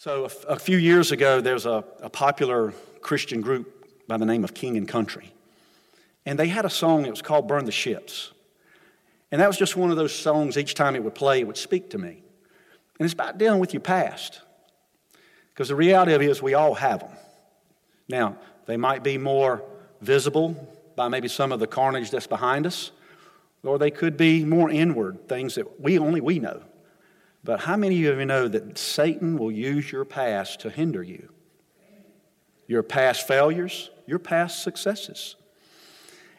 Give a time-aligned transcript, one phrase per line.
[0.00, 4.54] So, a, few years ago, there's a, a popular Christian group by the name of
[4.54, 5.32] King and Country.
[6.24, 8.30] And they had a song that was called Burn the Ships.
[9.32, 11.56] And that was just one of those songs, each time it would play, it would
[11.56, 12.22] speak to me.
[13.00, 14.40] And it's about dealing with your past.
[15.48, 17.16] Because the reality of it is, we all have them.
[18.08, 18.36] Now,
[18.66, 19.64] they might be more
[20.00, 22.92] visible by maybe some of the carnage that's behind us,
[23.64, 26.62] or they could be more inward, things that we only we know.
[27.48, 31.30] But how many of you know that Satan will use your past to hinder you?
[32.66, 35.34] Your past failures, your past successes.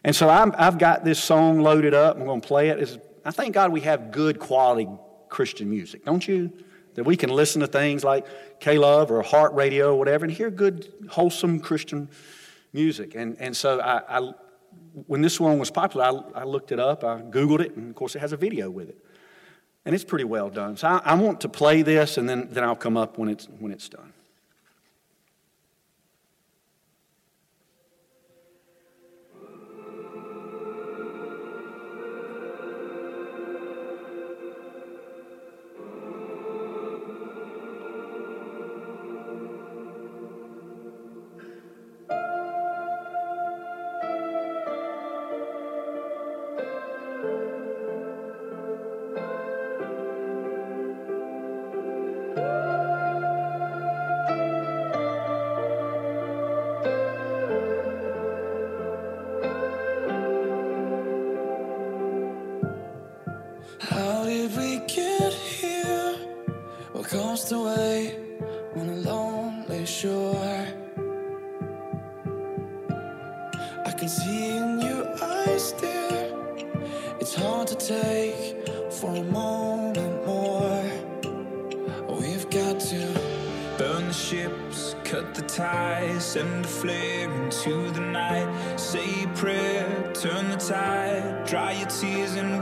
[0.03, 2.15] And so i have got this song loaded up.
[2.15, 2.79] I'm going to play it.
[2.79, 4.87] It's, I thank God we have good quality
[5.29, 6.53] Christian music, don't you?
[6.93, 8.27] That we can listen to things like
[8.59, 12.07] K Love or Heart Radio or whatever and hear good, wholesome Christian
[12.71, 13.15] music.
[13.15, 14.33] And, and so I, I
[15.07, 17.95] when this one was popular, I, I looked it up, I Googled it, and of
[17.95, 19.03] course it has a video with it.
[19.89, 20.77] And it's pretty well done.
[20.77, 23.47] So I, I want to play this, and then, then I'll come up when it's,
[23.57, 24.13] when it's done.
[92.39, 92.61] And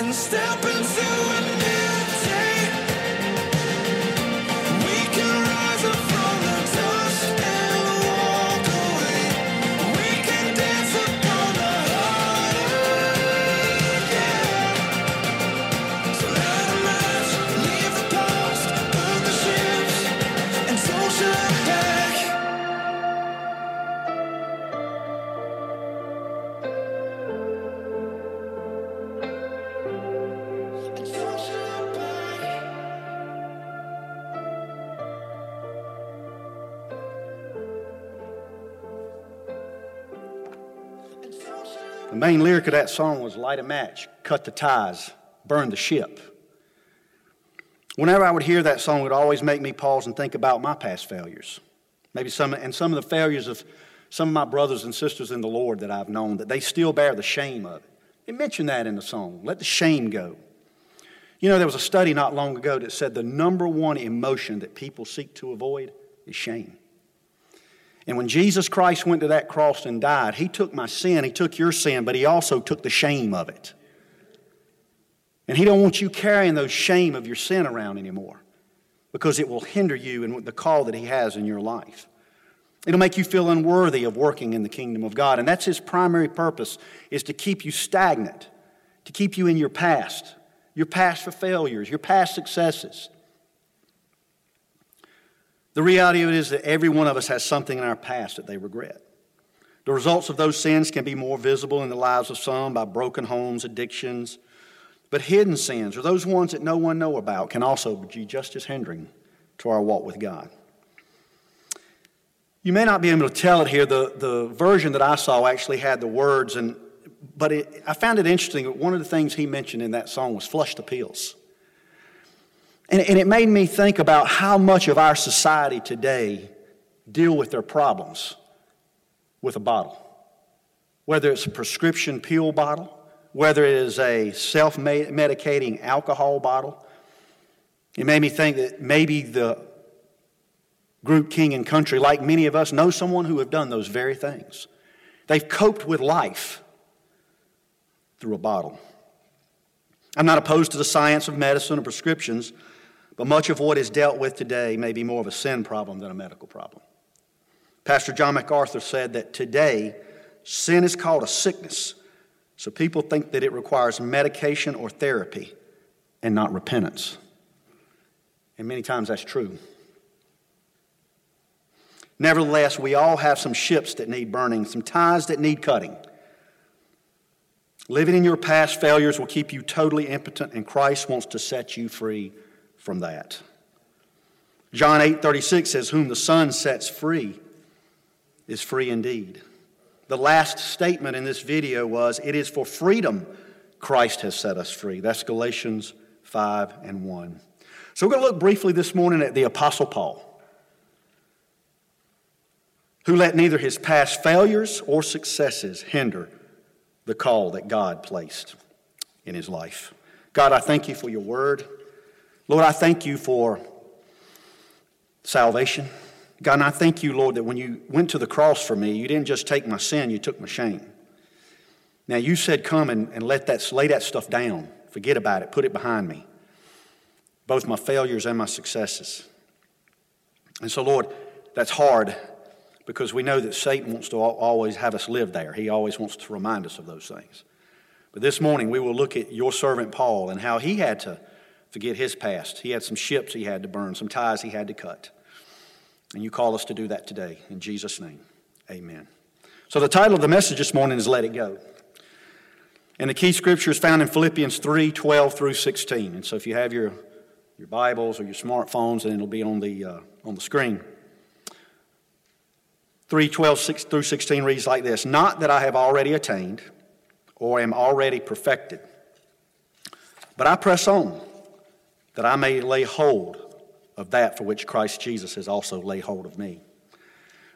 [0.00, 1.79] and step into an
[42.30, 45.10] main lyric of that song was light a match, cut the ties,
[45.46, 46.20] burn the ship.
[47.96, 50.62] Whenever I would hear that song, it would always make me pause and think about
[50.62, 51.58] my past failures.
[52.14, 53.64] Maybe some, and some of the failures of
[54.10, 56.92] some of my brothers and sisters in the Lord that I've known, that they still
[56.92, 57.90] bear the shame of it.
[58.28, 59.40] It mentioned that in the song.
[59.42, 60.36] Let the shame go.
[61.40, 64.60] You know, there was a study not long ago that said the number one emotion
[64.60, 65.92] that people seek to avoid
[66.26, 66.76] is shame.
[68.06, 71.30] And when Jesus Christ went to that cross and died, he took my sin, he
[71.30, 73.74] took your sin, but he also took the shame of it.
[75.46, 78.42] And he don't want you carrying those shame of your sin around anymore
[79.12, 82.06] because it will hinder you in the call that he has in your life.
[82.86, 85.38] It'll make you feel unworthy of working in the kingdom of God.
[85.38, 86.78] And that's his primary purpose
[87.10, 88.48] is to keep you stagnant,
[89.04, 90.34] to keep you in your past,
[90.74, 93.10] your past for failures, your past successes.
[95.80, 98.36] The reality of it is that every one of us has something in our past
[98.36, 99.00] that they regret.
[99.86, 102.84] The results of those sins can be more visible in the lives of some by
[102.84, 104.36] broken homes, addictions,
[105.08, 108.56] but hidden sins, or those ones that no one know about, can also be just
[108.56, 109.08] as hindering
[109.56, 110.50] to our walk with God.
[112.62, 113.86] You may not be able to tell it here.
[113.86, 116.76] The, the version that I saw actually had the words, and,
[117.38, 118.66] but it, I found it interesting.
[118.66, 121.36] That one of the things he mentioned in that song was flushed appeals.
[122.90, 126.50] And, and it made me think about how much of our society today
[127.10, 128.36] deal with their problems
[129.40, 129.96] with a bottle.
[131.04, 132.96] Whether it's a prescription pill bottle,
[133.32, 136.84] whether it is a self medicating alcohol bottle.
[137.96, 139.58] It made me think that maybe the
[141.04, 144.14] group King and Country, like many of us, know someone who have done those very
[144.14, 144.66] things.
[145.26, 146.62] They've coped with life
[148.18, 148.78] through a bottle.
[150.16, 152.52] I'm not opposed to the science of medicine or prescriptions,
[153.20, 155.98] but much of what is dealt with today may be more of a sin problem
[155.98, 156.80] than a medical problem.
[157.84, 159.94] Pastor John MacArthur said that today,
[160.42, 161.96] sin is called a sickness,
[162.56, 165.52] so people think that it requires medication or therapy
[166.22, 167.18] and not repentance.
[168.56, 169.58] And many times that's true.
[172.18, 175.94] Nevertheless, we all have some ships that need burning, some ties that need cutting.
[177.86, 181.76] Living in your past failures will keep you totally impotent, and Christ wants to set
[181.76, 182.32] you free
[182.80, 183.40] from that.
[184.72, 187.38] John 8 36 says, Whom the Son sets free
[188.48, 189.40] is free indeed.
[190.08, 193.24] The last statement in this video was, It is for freedom
[193.78, 194.98] Christ has set us free.
[195.00, 195.94] That's Galatians
[196.24, 197.40] 5 and 1.
[197.94, 200.26] So we're going to look briefly this morning at the Apostle Paul
[203.06, 206.28] who let neither his past failures or successes hinder
[207.06, 208.54] the call that God placed
[209.24, 209.94] in his life.
[210.32, 211.66] God, I thank you for your word.
[212.50, 213.60] Lord, I thank you for
[215.22, 215.88] salvation.
[216.42, 218.90] God, and I thank you, Lord, that when you went to the cross for me,
[218.90, 220.84] you didn't just take my sin, you took my shame.
[222.08, 224.68] Now, you said, Come and, and let that, lay that stuff down.
[224.90, 225.52] Forget about it.
[225.52, 226.26] Put it behind me.
[227.46, 229.28] Both my failures and my successes.
[230.60, 231.06] And so, Lord,
[231.54, 232.16] that's hard
[232.84, 235.52] because we know that Satan wants to always have us live there.
[235.52, 237.44] He always wants to remind us of those things.
[238.10, 241.20] But this morning, we will look at your servant Paul and how he had to
[241.70, 242.58] forget his past.
[242.58, 245.10] He had some ships he had to burn, some ties he had to cut.
[246.14, 247.38] And you call us to do that today.
[247.48, 248.20] In Jesus' name,
[248.70, 249.06] amen.
[249.68, 251.58] So, the title of the message this morning is Let It Go.
[252.98, 256.14] And the key scripture is found in Philippians 3 12 through 16.
[256.16, 256.92] And so, if you have your,
[257.56, 260.80] your Bibles or your smartphones, then it'll be on the, uh, on the screen.
[263.08, 266.62] 3 12 6 through 16 reads like this Not that I have already attained
[267.36, 268.80] or am already perfected,
[270.36, 271.20] but I press on
[272.14, 273.36] that I may lay hold
[273.96, 276.60] of that for which Christ Jesus has also laid hold of me.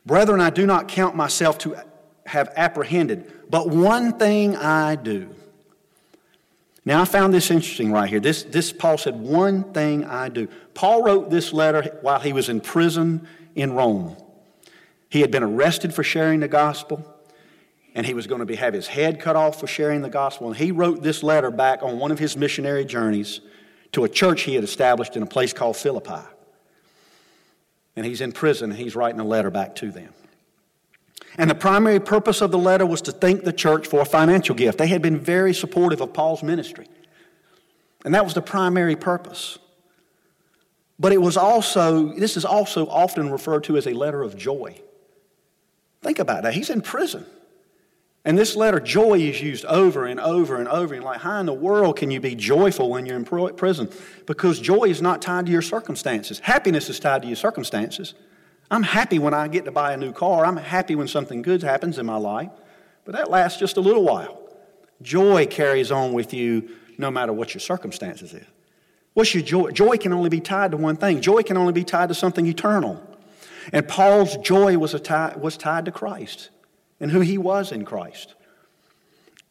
[0.06, 1.76] Brethren, I do not count myself to
[2.26, 5.34] have apprehended, but one thing I do.
[6.86, 8.20] Now, I found this interesting right here.
[8.20, 10.48] This, this Paul said, One thing I do.
[10.74, 14.16] Paul wrote this letter while he was in prison in Rome.
[15.08, 17.02] He had been arrested for sharing the gospel,
[17.94, 20.48] and he was going to be, have his head cut off for sharing the gospel.
[20.48, 23.40] And he wrote this letter back on one of his missionary journeys
[23.94, 26.22] to a church he had established in a place called Philippi.
[27.96, 30.12] And he's in prison, and he's writing a letter back to them.
[31.36, 34.54] And the primary purpose of the letter was to thank the church for a financial
[34.54, 34.78] gift.
[34.78, 36.86] They had been very supportive of Paul's ministry.
[38.04, 39.58] And that was the primary purpose.
[40.98, 44.80] But it was also, this is also often referred to as a letter of joy.
[46.02, 46.54] Think about that.
[46.54, 47.26] He's in prison.
[48.26, 50.94] And this letter, joy, is used over and over and over.
[50.94, 53.90] And like, how in the world can you be joyful when you're in prison?
[54.26, 56.38] Because joy is not tied to your circumstances.
[56.38, 58.14] Happiness is tied to your circumstances.
[58.70, 60.46] I'm happy when I get to buy a new car.
[60.46, 62.50] I'm happy when something good happens in my life.
[63.04, 64.40] But that lasts just a little while.
[65.02, 68.46] Joy carries on with you no matter what your circumstances is.
[69.12, 69.70] What's your joy?
[69.70, 71.20] Joy can only be tied to one thing.
[71.20, 73.02] Joy can only be tied to something eternal.
[73.70, 76.48] And Paul's joy was, tie, was tied to Christ
[77.00, 78.34] and who he was in Christ.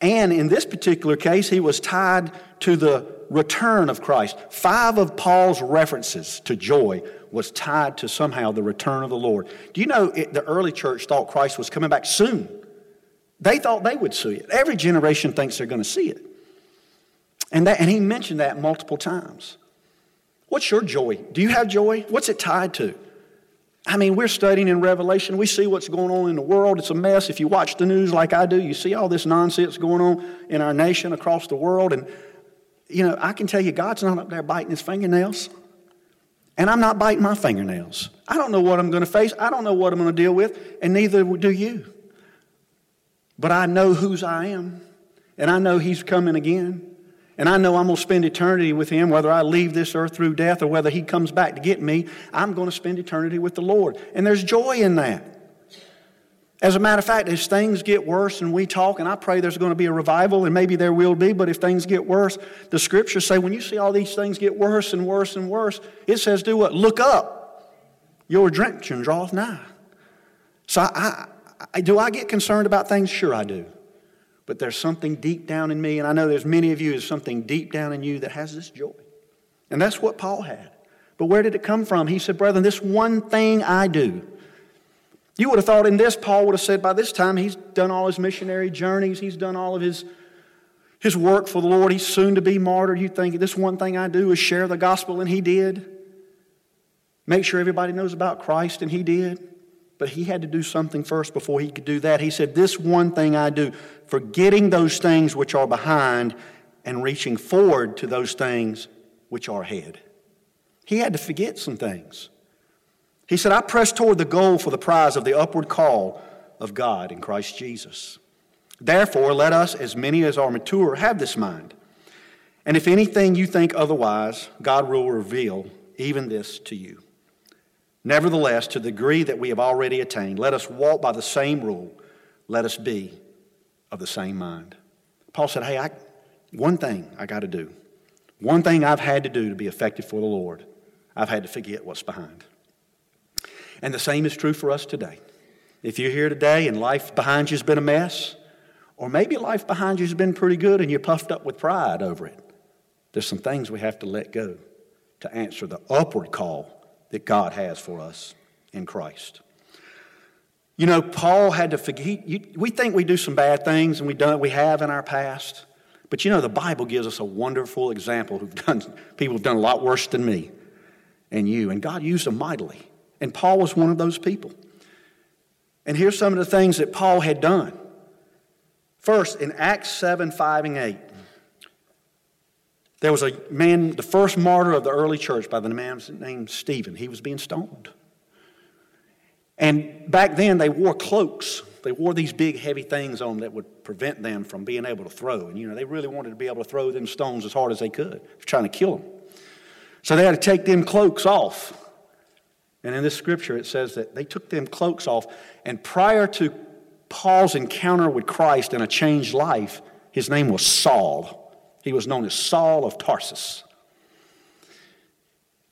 [0.02, 2.32] And in this particular case, he was tied
[2.62, 4.38] to the return of Christ.
[4.50, 9.48] Five of Paul's references to joy was tied to somehow the return of the Lord.
[9.74, 12.50] Do you know it, the early church thought Christ was coming back soon?
[13.40, 14.50] They thought they would see it.
[14.50, 16.24] Every generation thinks they're going to see it.
[17.52, 19.58] And, that, and he mentioned that multiple times.
[20.48, 21.16] What's your joy?
[21.32, 22.02] Do you have joy?
[22.10, 22.94] What's it tied to?
[23.86, 25.38] I mean, we're studying in Revelation.
[25.38, 26.80] We see what's going on in the world.
[26.80, 27.30] It's a mess.
[27.30, 30.26] If you watch the news like I do, you see all this nonsense going on
[30.50, 31.92] in our nation, across the world.
[31.92, 32.08] And,
[32.88, 35.50] you know, I can tell you, God's not up there biting his fingernails.
[36.58, 38.10] And I'm not biting my fingernails.
[38.28, 39.34] I don't know what I'm going to face.
[39.38, 40.78] I don't know what I'm going to deal with.
[40.82, 41.92] And neither do you.
[43.38, 44.82] But I know whose I am.
[45.38, 46.93] And I know he's coming again.
[47.38, 50.16] And I know I'm going to spend eternity with him, whether I leave this earth
[50.16, 52.08] through death or whether he comes back to get me.
[52.32, 53.98] I'm going to spend eternity with the Lord.
[54.14, 55.34] And there's joy in that.
[56.62, 59.42] As a matter of fact, as things get worse and we talk, and I pray
[59.42, 62.06] there's going to be a revival, and maybe there will be, but if things get
[62.06, 62.38] worse,
[62.70, 65.82] the scriptures say when you see all these things get worse and worse and worse,
[66.08, 66.74] it says, do what?
[66.74, 67.74] Look up.
[68.30, 69.60] Your redemption draweth nigh.
[70.68, 71.26] So I,
[71.74, 73.10] I, do I get concerned about things?
[73.10, 73.66] Sure, I do.
[74.46, 77.08] But there's something deep down in me, and I know there's many of you, there's
[77.08, 78.94] something deep down in you that has this joy.
[79.70, 80.72] And that's what Paul had.
[81.18, 82.08] But where did it come from?
[82.08, 84.22] He said, Brethren, this one thing I do.
[85.38, 87.90] You would have thought in this, Paul would have said by this time he's done
[87.90, 90.06] all his missionary journeys, he's done all of his,
[91.00, 93.00] his work for the Lord, he's soon to be martyred.
[93.00, 95.90] You think this one thing I do is share the gospel, and he did.
[97.26, 99.53] Make sure everybody knows about Christ, and he did.
[100.04, 102.20] But he had to do something first before he could do that.
[102.20, 103.72] He said, This one thing I do,
[104.06, 106.36] forgetting those things which are behind
[106.84, 108.90] and reaching forward to those things
[109.30, 110.02] which are ahead.
[110.86, 112.28] He had to forget some things.
[113.30, 116.22] He said, I press toward the goal for the prize of the upward call
[116.60, 118.20] of God in Christ Jesus.
[118.82, 121.74] Therefore, let us, as many as are mature, have this mind.
[122.66, 125.68] And if anything you think otherwise, God will reveal
[125.98, 127.03] even this to you.
[128.04, 131.62] Nevertheless, to the degree that we have already attained, let us walk by the same
[131.62, 131.92] rule.
[132.48, 133.14] Let us be
[133.92, 134.76] of the same mind.
[135.32, 135.92] Paul said, Hey, I,
[136.52, 137.72] one thing I got to do,
[138.40, 140.66] one thing I've had to do to be effective for the Lord,
[141.16, 142.44] I've had to forget what's behind.
[143.82, 145.20] And the same is true for us today.
[145.82, 148.36] If you're here today and life behind you has been a mess,
[148.98, 152.02] or maybe life behind you has been pretty good and you're puffed up with pride
[152.02, 152.40] over it,
[153.14, 154.58] there's some things we have to let go
[155.22, 156.83] to answer the upward call
[157.14, 158.34] that God has for us
[158.74, 159.42] in Christ.
[160.78, 162.28] You know, Paul had to forget.
[162.56, 165.66] we think we do some bad things, and we, done, we have in our past.
[166.10, 168.82] But you know, the Bible gives us a wonderful example who've done,
[169.16, 170.50] people have done a lot worse than me
[171.30, 171.70] and you.
[171.70, 172.80] And God used them mightily.
[173.22, 174.52] And Paul was one of those people.
[175.86, 177.78] And here's some of the things that Paul had done.
[178.98, 180.98] First, in Acts 7 5 and 8,
[183.04, 186.50] there was a man, the first martyr of the early church by the name named
[186.50, 186.96] Stephen.
[186.96, 187.90] He was being stoned.
[189.58, 191.64] And back then, they wore cloaks.
[191.84, 195.10] They wore these big, heavy things on that would prevent them from being able to
[195.10, 195.48] throw.
[195.48, 197.74] And, you know, they really wanted to be able to throw them stones as hard
[197.74, 199.06] as they could, trying to kill them.
[200.02, 201.78] So they had to take them cloaks off.
[202.86, 205.28] And in this scripture, it says that they took them cloaks off.
[205.66, 206.54] And prior to
[207.10, 209.82] Paul's encounter with Christ and a changed life,
[210.14, 211.43] his name was Saul.
[211.84, 213.64] He was known as Saul of Tarsus.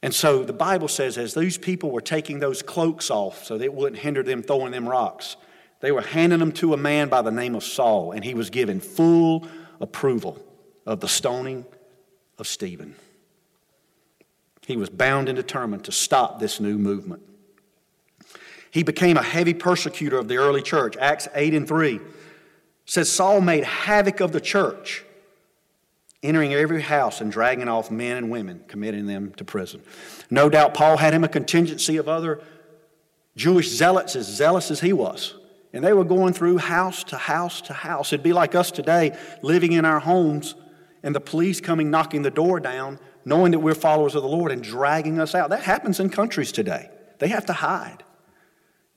[0.03, 3.63] And so the Bible says, as these people were taking those cloaks off so that
[3.63, 5.37] it wouldn't hinder them throwing them rocks,
[5.79, 8.49] they were handing them to a man by the name of Saul, and he was
[8.49, 9.47] given full
[9.79, 10.37] approval
[10.85, 11.65] of the stoning
[12.37, 12.95] of Stephen.
[14.65, 17.23] He was bound and determined to stop this new movement.
[18.69, 20.97] He became a heavy persecutor of the early church.
[20.97, 21.99] Acts 8 and 3
[22.85, 25.03] says Saul made havoc of the church
[26.23, 29.81] entering every house and dragging off men and women, committing them to prison.
[30.29, 32.41] No doubt Paul had him a contingency of other
[33.35, 35.35] Jewish zealots as zealous as he was.
[35.73, 38.11] And they were going through house to house to house.
[38.11, 40.55] It'd be like us today living in our homes
[41.01, 44.51] and the police coming knocking the door down, knowing that we're followers of the Lord
[44.51, 45.49] and dragging us out.
[45.49, 46.89] That happens in countries today.
[47.19, 48.03] They have to hide.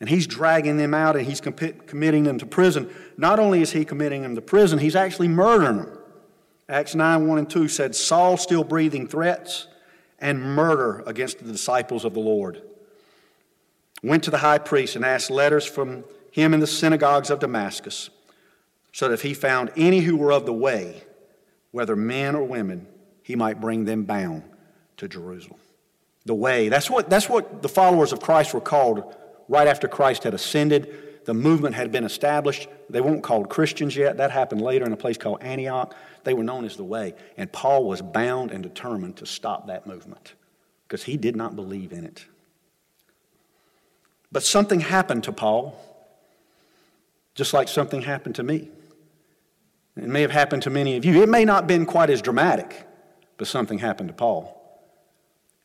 [0.00, 2.92] And he's dragging them out and he's committing them to prison.
[3.16, 5.98] Not only is he committing them to prison, he's actually murdering them.
[6.68, 9.66] Acts 9 1 and 2 said, Saul still breathing threats
[10.18, 12.62] and murder against the disciples of the Lord.
[14.02, 18.10] Went to the high priest and asked letters from him in the synagogues of Damascus,
[18.92, 21.02] so that if he found any who were of the way,
[21.70, 22.86] whether men or women,
[23.22, 24.42] he might bring them bound
[24.96, 25.58] to Jerusalem.
[26.26, 29.14] The way, that's what, that's what the followers of Christ were called
[29.48, 31.13] right after Christ had ascended.
[31.24, 32.68] The movement had been established.
[32.90, 34.18] They weren't called Christians yet.
[34.18, 35.94] That happened later in a place called Antioch.
[36.24, 37.14] They were known as the Way.
[37.36, 40.34] And Paul was bound and determined to stop that movement
[40.86, 42.26] because he did not believe in it.
[44.30, 45.78] But something happened to Paul,
[47.34, 48.68] just like something happened to me.
[49.96, 51.22] It may have happened to many of you.
[51.22, 52.86] It may not have been quite as dramatic,
[53.38, 54.60] but something happened to Paul.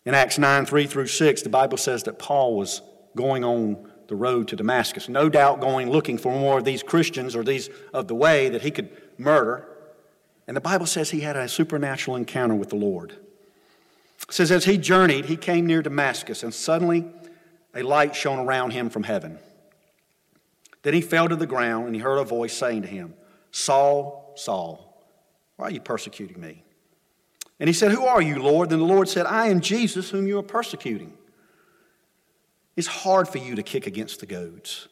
[0.06, 2.82] In Acts 9 3 through 6, the Bible says that Paul was
[3.16, 7.36] going on the road to Damascus, no doubt going looking for more of these Christians
[7.36, 9.68] or these of the way that he could murder.
[10.48, 13.13] And the Bible says he had a supernatural encounter with the Lord.
[14.28, 17.06] It says, as he journeyed, he came near Damascus, and suddenly
[17.74, 19.39] a light shone around him from heaven.
[20.82, 23.13] Then he fell to the ground, and he heard a voice saying to him,
[23.51, 25.04] Saul, Saul,
[25.56, 26.63] why are you persecuting me?
[27.60, 28.70] And he said, Who are you, Lord?
[28.70, 31.13] Then the Lord said, I am Jesus, whom you are persecuting.
[32.79, 34.88] It's hard for you to kick against the goads.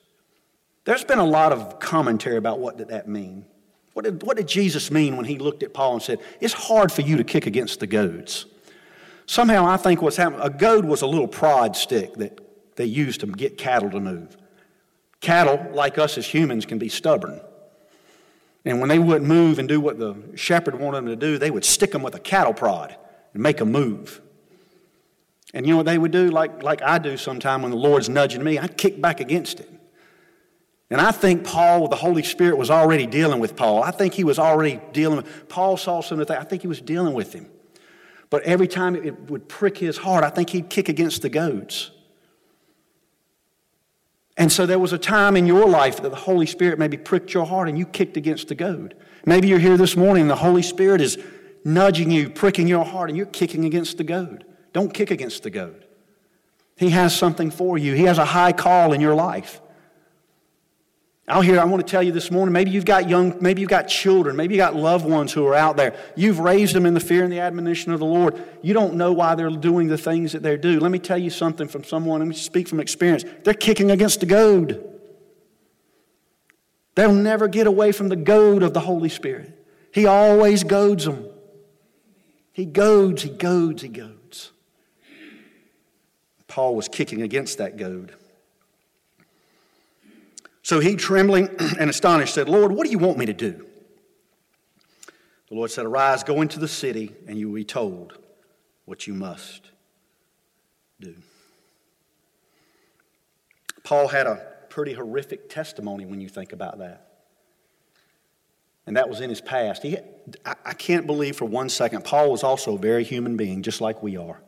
[0.83, 3.45] There's been a lot of commentary about what did that mean.
[3.93, 6.91] What did, what did Jesus mean when he looked at Paul and said, It's hard
[6.91, 8.45] for you to kick against the goads?
[9.25, 12.41] Somehow I think what's happened, a goad was a little prod stick that
[12.75, 14.35] they used to get cattle to move.
[15.21, 17.39] Cattle, like us as humans, can be stubborn.
[18.65, 21.51] And when they wouldn't move and do what the shepherd wanted them to do, they
[21.51, 22.97] would stick them with a cattle prod
[23.33, 24.19] and make them move.
[25.53, 26.29] And you know what they would do?
[26.29, 29.69] Like, like I do sometime when the Lord's nudging me, I'd kick back against it.
[30.89, 33.83] And I think Paul, the Holy Spirit, was already dealing with Paul.
[33.83, 36.39] I think he was already dealing with Paul saw some of that.
[36.39, 37.49] I think he was dealing with him.
[38.29, 41.91] But every time it would prick his heart, I think he'd kick against the goads.
[44.37, 47.33] And so there was a time in your life that the Holy Spirit maybe pricked
[47.33, 48.95] your heart and you kicked against the goad.
[49.25, 51.17] Maybe you're here this morning and the Holy Spirit is
[51.65, 54.45] nudging you, pricking your heart, and you're kicking against the goad.
[54.77, 55.85] Don't kick against the goad.
[56.75, 59.59] He has something for you, He has a high call in your life.
[61.27, 63.71] Out here, I want to tell you this morning maybe you've got young, maybe you've
[63.71, 65.97] got children, maybe you've got loved ones who are out there.
[66.15, 68.39] You've raised them in the fear and the admonition of the Lord.
[68.61, 70.79] You don't know why they're doing the things that they do.
[70.79, 73.25] Let me tell you something from someone, let me speak from experience.
[73.43, 75.01] They're kicking against the goad.
[76.93, 79.57] They'll never get away from the goad of the Holy Spirit.
[79.91, 81.25] He always goads them.
[82.53, 84.16] He goads, he goads, he goads.
[86.57, 88.15] Paul was kicking against that goad.
[90.63, 93.67] So he, trembling and astonished, said, Lord, what do you want me to do?
[95.49, 98.17] The Lord said, Arise, go into the city, and you will be told
[98.85, 99.69] what you must
[100.99, 101.13] do.
[103.83, 107.19] Paul had a pretty horrific testimony when you think about that.
[108.87, 109.83] And that was in his past.
[109.83, 109.99] He,
[110.43, 113.79] I, I can't believe for one second, Paul was also a very human being, just
[113.79, 114.41] like we are.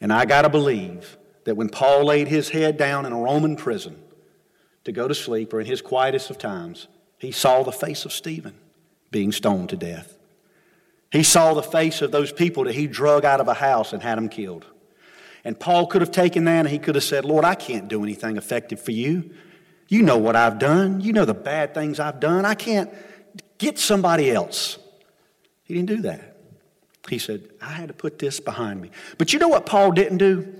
[0.00, 3.56] And I got to believe that when Paul laid his head down in a Roman
[3.56, 4.02] prison,
[4.84, 8.12] to go to sleep or in his quietest of times, he saw the face of
[8.12, 8.54] Stephen
[9.10, 10.16] being stoned to death.
[11.12, 14.02] He saw the face of those people that he drug out of a house and
[14.02, 14.66] had them killed.
[15.44, 18.02] And Paul could have taken that and he could have said, Lord, I can't do
[18.02, 19.30] anything effective for you.
[19.88, 21.00] You know what I've done.
[21.00, 22.44] You know the bad things I've done.
[22.44, 22.90] I can't
[23.58, 24.78] get somebody else.
[25.64, 26.36] He didn't do that.
[27.08, 28.90] He said, I had to put this behind me.
[29.18, 30.54] But you know what Paul didn't do?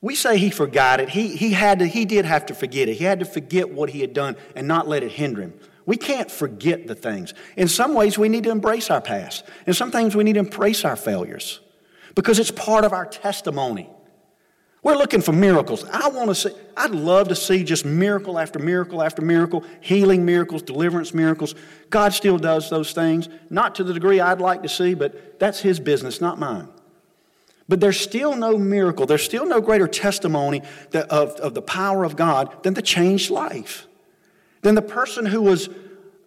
[0.00, 1.08] We say he forgot it.
[1.08, 2.94] He, he, had to, he did have to forget it.
[2.94, 5.54] He had to forget what he had done and not let it hinder him.
[5.86, 7.34] We can't forget the things.
[7.56, 9.44] In some ways, we need to embrace our past.
[9.66, 11.60] In some things, we need to embrace our failures
[12.14, 13.88] because it's part of our testimony.
[14.82, 15.84] We're looking for miracles.
[15.84, 20.24] I want to see, I'd love to see just miracle after miracle after miracle, healing
[20.24, 21.54] miracles, deliverance miracles.
[21.90, 25.60] God still does those things, not to the degree I'd like to see, but that's
[25.60, 26.68] His business, not mine.
[27.68, 30.62] But there's still no miracle, there's still no greater testimony
[30.94, 33.86] of, of the power of God than the changed life.
[34.62, 35.68] Than the person who was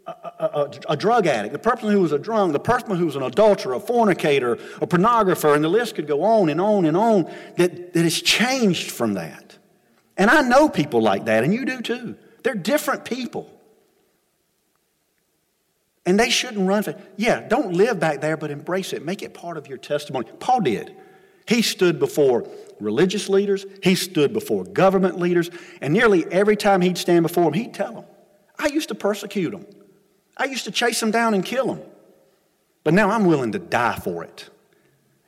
[0.07, 3.15] a, a, a, drug addict, the person who was a drunk, the person who was
[3.15, 6.95] an adulterer, a fornicator, a pornographer, and the list could go on and on and
[6.95, 9.57] on, that, that is changed from that.
[10.17, 12.15] And I know people like that, and you do too.
[12.43, 13.51] They're different people.
[16.05, 19.05] And they shouldn't run for Yeah, don't live back there, but embrace it.
[19.05, 20.27] Make it part of your testimony.
[20.39, 20.95] Paul did.
[21.47, 22.47] He stood before
[22.79, 25.49] religious leaders, he stood before government leaders,
[25.81, 28.05] and nearly every time he'd stand before them, he'd tell them,
[28.57, 29.65] I used to persecute them.
[30.37, 31.81] I used to chase them down and kill them.
[32.83, 34.49] But now I'm willing to die for it.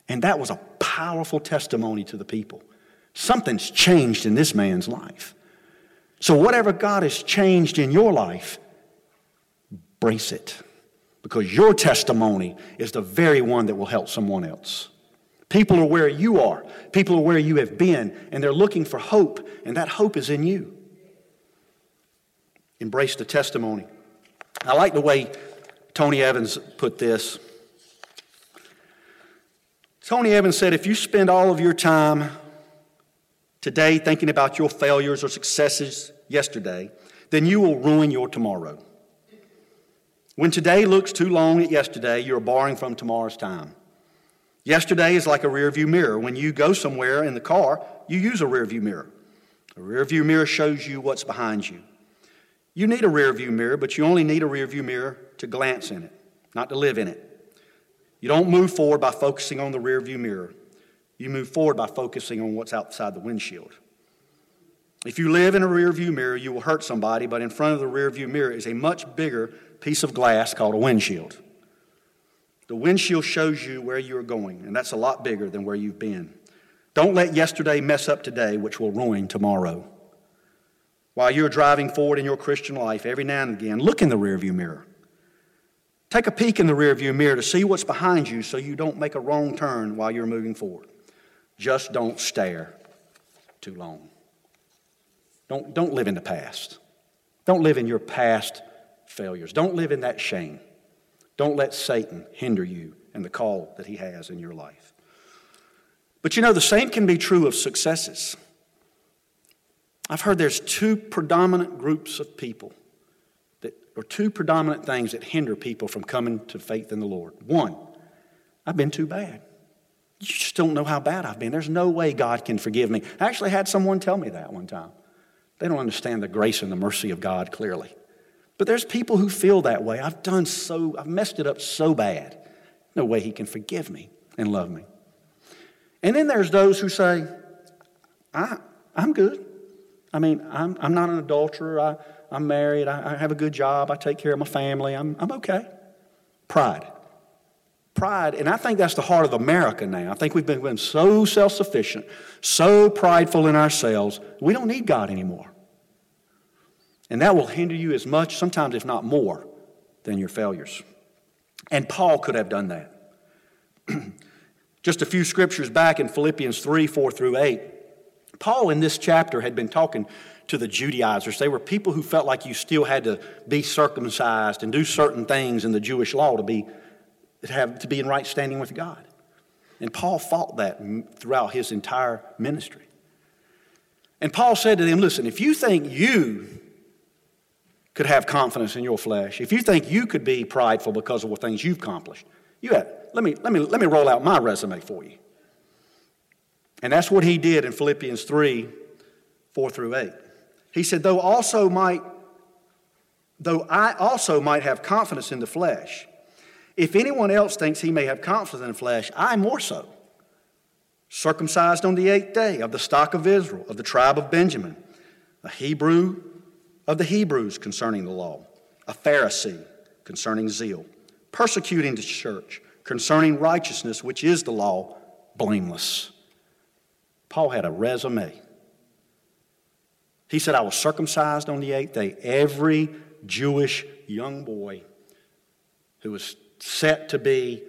[0.10, 2.63] And that was a powerful testimony to the people.
[3.13, 5.36] Something's changed in this man's life.
[6.19, 8.58] So, whatever God has changed in your life,
[10.04, 10.58] Brace it
[11.21, 14.89] because your testimony is the very one that will help someone else.
[15.54, 18.98] People are where you are, people are where you have been, and they're looking for
[18.98, 20.76] hope, and that hope is in you.
[22.80, 23.86] Embrace the testimony.
[24.66, 25.32] I like the way
[25.94, 27.38] Tony Evans put this.
[30.02, 32.32] Tony Evans said, if you spend all of your time
[33.62, 36.89] today thinking about your failures or successes yesterday,
[37.30, 38.84] then you will ruin your tomorrow.
[40.36, 43.76] When today looks too long at yesterday, you're borrowing from tomorrow's time.
[44.65, 46.17] Yesterday is like a rearview mirror.
[46.17, 49.10] When you go somewhere in the car, you use a rearview mirror.
[49.76, 51.82] A rearview mirror shows you what's behind you.
[52.73, 56.04] You need a rearview mirror, but you only need a rearview mirror to glance in
[56.04, 56.13] it,
[56.56, 57.30] not to live in it.
[58.21, 60.54] You don't move forward by focusing on the rearview mirror.
[61.17, 63.73] You move forward by focusing on what's outside the windshield.
[65.06, 67.82] If you live in a rearview mirror, you will hurt somebody, but in front of
[67.82, 69.47] the rearview mirror is a much bigger
[69.82, 71.38] piece of glass called a windshield.
[72.74, 76.00] The windshield shows you where you're going, and that's a lot bigger than where you've
[76.00, 76.34] been.
[76.96, 79.88] Don't let yesterday mess up today, which will ruin tomorrow.
[81.14, 84.18] While you're driving forward in your Christian life, every now and again, look in the
[84.18, 84.88] rearview mirror.
[86.10, 88.98] Take a peek in the rearview mirror to see what's behind you so you don't
[88.98, 90.88] make a wrong turn while you're moving forward.
[91.60, 92.74] Just don't stare
[93.62, 94.10] too long.
[95.48, 96.80] Don't, don't live in the past.
[97.46, 98.64] Don't live in your past
[99.06, 99.54] failures.
[99.54, 100.60] Don't live in that shame.
[101.38, 104.93] Don't let Satan hinder you and the call that he has in your life.
[106.22, 108.38] But you know, the same can be true of successes.
[110.10, 112.74] I've heard there's two predominant groups of people
[113.62, 117.34] that, or two predominant things that hinder people from coming to faith in the Lord.
[117.46, 117.76] One,
[118.65, 119.41] I've been too bad.
[120.19, 121.52] You just don't know how bad I've been.
[121.52, 123.02] There's no way God can forgive me.
[123.19, 124.91] I actually had someone tell me that one time.
[125.60, 127.93] They don't understand the grace and the mercy of God clearly.
[128.58, 130.00] But there's people who feel that way.
[130.00, 132.38] I've done so, I've messed it up so bad.
[132.96, 134.86] No way He can forgive me and love me.
[136.02, 137.26] And then there's those who say,
[138.34, 138.58] I,
[138.96, 139.46] I'm good.
[140.13, 141.80] I mean, I'm, I'm not an adulterer.
[141.80, 141.96] I,
[142.32, 142.88] I'm married.
[142.88, 143.89] I, I have a good job.
[143.89, 144.96] I take care of my family.
[144.96, 145.68] I'm, I'm okay.
[146.48, 146.86] Pride.
[147.94, 150.12] Pride, and I think that's the heart of America now.
[150.12, 152.06] I think we've been, been so self sufficient,
[152.42, 155.53] so prideful in ourselves, we don't need God anymore.
[157.10, 159.48] And that will hinder you as much, sometimes if not more,
[160.04, 160.82] than your failures.
[161.72, 163.13] And Paul could have done that.
[164.84, 167.62] Just a few scriptures back in Philippians 3 4 through 8,
[168.39, 170.06] Paul in this chapter had been talking
[170.48, 171.39] to the Judaizers.
[171.39, 175.26] They were people who felt like you still had to be circumcised and do certain
[175.26, 176.66] things in the Jewish law to be,
[177.46, 179.06] to have, to be in right standing with God.
[179.80, 180.80] And Paul fought that
[181.18, 182.84] throughout his entire ministry.
[184.20, 186.60] And Paul said to them, Listen, if you think you
[187.94, 191.30] could have confidence in your flesh, if you think you could be prideful because of
[191.30, 192.26] the things you've accomplished,
[192.62, 195.18] you have, let, me, let, me, let me roll out my resume for you.
[196.82, 198.70] And that's what he did in Philippians 3
[199.54, 200.12] 4 through 8.
[200.72, 202.02] He said, though also might,
[203.40, 206.08] though I also might have confidence in the flesh,
[206.76, 209.88] if anyone else thinks he may have confidence in the flesh, I more so.
[211.10, 214.76] Circumcised on the eighth day of the stock of Israel, of the tribe of Benjamin,
[215.44, 216.24] a Hebrew
[216.88, 218.46] of the Hebrews concerning the law,
[218.88, 219.65] a Pharisee
[220.04, 220.86] concerning zeal,
[221.32, 224.98] persecuting the church concerning righteousness, which is the law,
[225.36, 226.12] blameless.
[227.30, 228.39] Paul had a resume.
[230.30, 232.15] He said, I was circumcised on the eighth day.
[232.22, 232.89] Every
[233.26, 234.84] Jewish young boy
[236.00, 237.63] who was set to be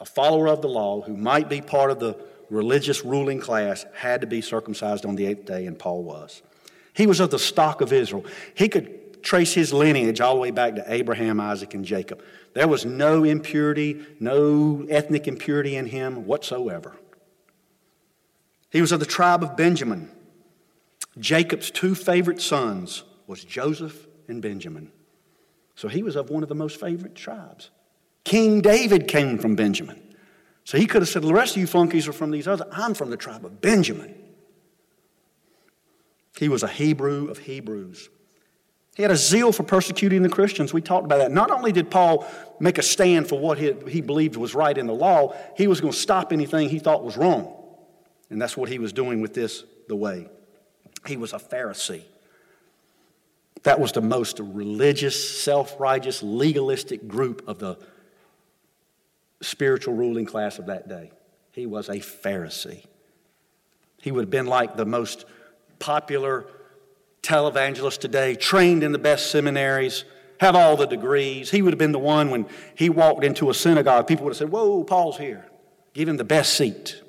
[0.00, 2.18] a follower of the law, who might be part of the
[2.50, 6.42] religious ruling class, had to be circumcised on the eighth day, and Paul was.
[6.96, 8.24] He was of the stock of Israel.
[8.54, 12.22] He could trace his lineage all the way back to Abraham, Isaac, and Jacob.
[12.54, 16.96] There was no impurity, no ethnic impurity in him whatsoever.
[18.70, 20.10] He was of the tribe of Benjamin.
[21.18, 24.90] Jacob's two favorite sons was Joseph and Benjamin.
[25.74, 27.70] So he was of one of the most favorite tribes.
[28.24, 30.02] King David came from Benjamin.
[30.64, 32.66] So he could have said, the rest of you flunkies are from these others.
[32.72, 34.14] I'm from the tribe of Benjamin.
[36.38, 38.10] He was a Hebrew of Hebrews.
[38.96, 40.72] He had a zeal for persecuting the Christians.
[40.72, 41.30] We talked about that.
[41.30, 42.26] Not only did Paul
[42.60, 45.80] make a stand for what he, he believed was right in the law, he was
[45.82, 47.54] going to stop anything he thought was wrong.
[48.30, 50.28] And that's what he was doing with this, the way.
[51.06, 52.04] He was a Pharisee.
[53.64, 57.78] That was the most religious, self righteous, legalistic group of the
[59.42, 61.10] spiritual ruling class of that day.
[61.52, 62.84] He was a Pharisee.
[64.00, 65.26] He would have been like the most
[65.78, 66.46] popular
[67.22, 70.04] televangelist today, trained in the best seminaries,
[70.40, 71.50] have all the degrees.
[71.50, 74.38] He would have been the one when he walked into a synagogue, people would have
[74.38, 75.46] said, Whoa, Paul's here.
[75.92, 77.02] Give him the best seat.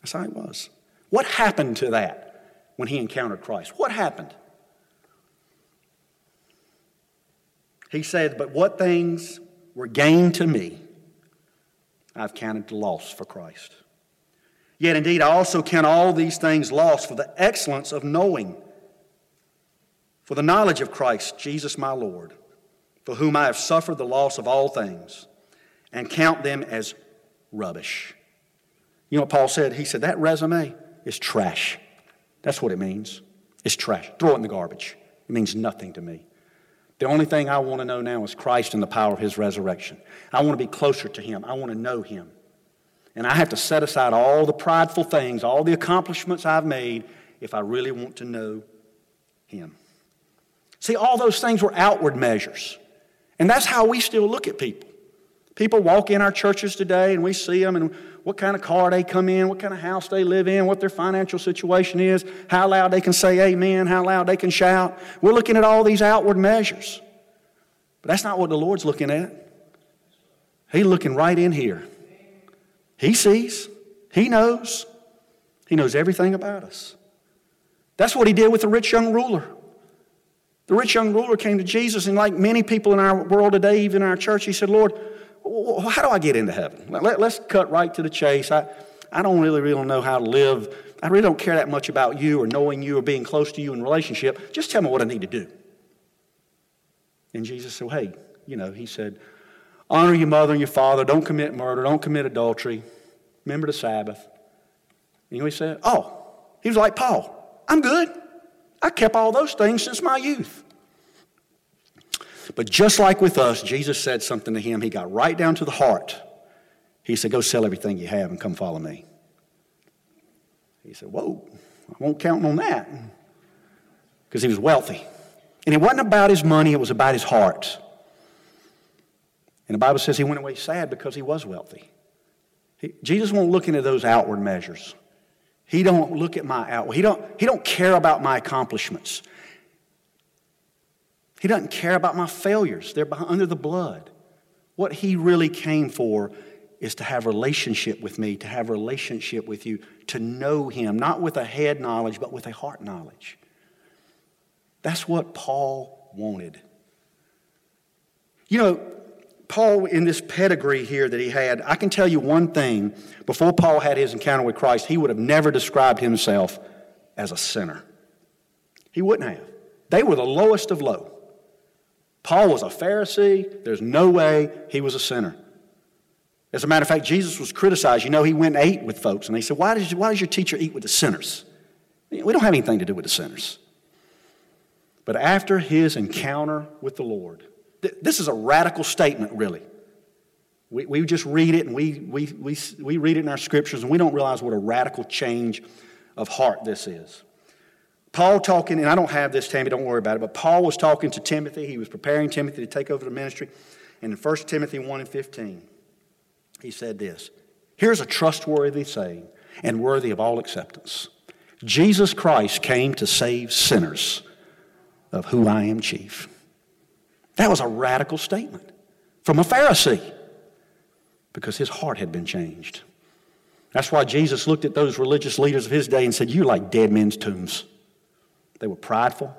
[0.00, 0.70] That's how he was.
[1.10, 3.74] What happened to that when he encountered Christ?
[3.76, 4.34] What happened?
[7.90, 9.40] He said, But what things
[9.74, 10.80] were gained to me,
[12.14, 13.72] I've counted loss for Christ.
[14.78, 18.56] Yet indeed, I also count all these things lost for the excellence of knowing,
[20.24, 22.34] for the knowledge of Christ, Jesus my Lord,
[23.04, 25.26] for whom I have suffered the loss of all things,
[25.92, 26.94] and count them as
[27.50, 28.14] rubbish.
[29.10, 29.72] You know what Paul said?
[29.72, 31.78] He said, That resume is trash.
[32.42, 33.22] That's what it means.
[33.64, 34.10] It's trash.
[34.18, 34.96] Throw it in the garbage.
[35.28, 36.24] It means nothing to me.
[36.98, 39.38] The only thing I want to know now is Christ and the power of his
[39.38, 39.98] resurrection.
[40.32, 41.44] I want to be closer to him.
[41.44, 42.30] I want to know him.
[43.18, 47.02] And I have to set aside all the prideful things, all the accomplishments I've made,
[47.40, 48.62] if I really want to know
[49.44, 49.74] him.
[50.78, 52.78] See, all those things were outward measures.
[53.40, 54.88] And that's how we still look at people.
[55.56, 58.88] People walk in our churches today and we see them and what kind of car
[58.88, 62.24] they come in, what kind of house they live in, what their financial situation is,
[62.48, 64.96] how loud they can say amen, how loud they can shout.
[65.20, 67.00] We're looking at all these outward measures.
[68.00, 69.50] But that's not what the Lord's looking at.
[70.70, 71.82] He's looking right in here.
[72.98, 73.68] He sees,
[74.12, 74.84] He knows,
[75.66, 76.96] He knows everything about us.
[77.96, 79.48] That's what He did with the rich young ruler.
[80.68, 83.80] The rich young ruler came to Jesus, and like many people in our world today,
[83.84, 84.92] even in our church, he said, Lord,
[85.42, 86.88] how do I get into heaven?
[86.90, 88.50] Let, us cut right to the chase.
[88.50, 88.68] I,
[89.10, 90.74] I don't really, really know how to live.
[91.02, 93.62] I really don't care that much about you or knowing you or being close to
[93.62, 94.52] you in relationship.
[94.52, 95.48] Just tell me what I need to do.
[97.32, 98.12] And Jesus said, well, hey,
[98.46, 99.18] you know, he said,
[99.90, 101.04] honor your mother and your father.
[101.04, 101.82] Don't commit murder.
[101.82, 102.82] Don't commit adultery.
[103.44, 104.26] Remember the Sabbath.
[105.30, 105.78] You know he said?
[105.82, 106.26] Oh,
[106.62, 107.62] he was like Paul.
[107.68, 108.10] I'm good.
[108.80, 110.64] I kept all those things since my youth.
[112.54, 114.80] But just like with us, Jesus said something to him.
[114.80, 116.20] He got right down to the heart.
[117.02, 119.04] He said, Go sell everything you have and come follow me.
[120.84, 121.46] He said, Whoa,
[121.90, 122.88] I won't count on that.
[124.28, 125.04] Because he was wealthy.
[125.66, 127.78] And it wasn't about his money, it was about his heart.
[129.68, 131.90] And the Bible says he went away sad because he was wealthy.
[132.78, 134.94] He, Jesus won't look into those outward measures.
[135.66, 136.94] He don't look at my outward.
[136.94, 139.22] He don't, he don't care about my accomplishments.
[141.40, 142.94] He doesn't care about my failures.
[142.94, 144.10] They're under the blood.
[144.76, 146.32] What he really came for
[146.80, 151.20] is to have relationship with me, to have relationship with you, to know him, not
[151.20, 153.38] with a head knowledge, but with a heart knowledge.
[154.82, 156.60] That's what Paul wanted.
[158.48, 158.80] You know,
[159.48, 162.94] Paul, in this pedigree here that he had, I can tell you one thing.
[163.24, 166.58] Before Paul had his encounter with Christ, he would have never described himself
[167.16, 167.82] as a sinner.
[168.92, 169.48] He wouldn't have.
[169.90, 171.12] They were the lowest of low.
[172.22, 173.64] Paul was a Pharisee.
[173.64, 175.34] There's no way he was a sinner.
[176.52, 178.04] As a matter of fact, Jesus was criticized.
[178.04, 180.20] You know, he went and ate with folks, and they said, Why does, why does
[180.20, 181.44] your teacher eat with the sinners?
[182.10, 183.58] We don't have anything to do with the sinners.
[185.04, 187.44] But after his encounter with the Lord,
[187.82, 189.62] th- this is a radical statement, really.
[190.70, 193.82] We, we just read it and we, we, we, we read it in our scriptures,
[193.82, 195.62] and we don't realize what a radical change
[196.16, 197.22] of heart this is.
[198.12, 200.76] Paul talking, and I don't have this, Tammy, don't worry about it, but Paul was
[200.76, 201.66] talking to Timothy.
[201.66, 203.48] He was preparing Timothy to take over the ministry.
[204.02, 205.62] And in 1 Timothy 1 and 15,
[206.62, 207.30] he said this
[207.76, 209.28] Here's a trustworthy saying
[209.62, 211.08] and worthy of all acceptance
[211.64, 214.22] Jesus Christ came to save sinners,
[215.12, 216.28] of whom I am chief.
[217.38, 218.68] That was a radical statement
[219.22, 220.02] from a Pharisee
[221.32, 222.82] because his heart had been changed.
[223.72, 226.72] That's why Jesus looked at those religious leaders of his day and said, You like
[226.72, 227.64] dead men's tombs.
[228.58, 229.36] They were prideful,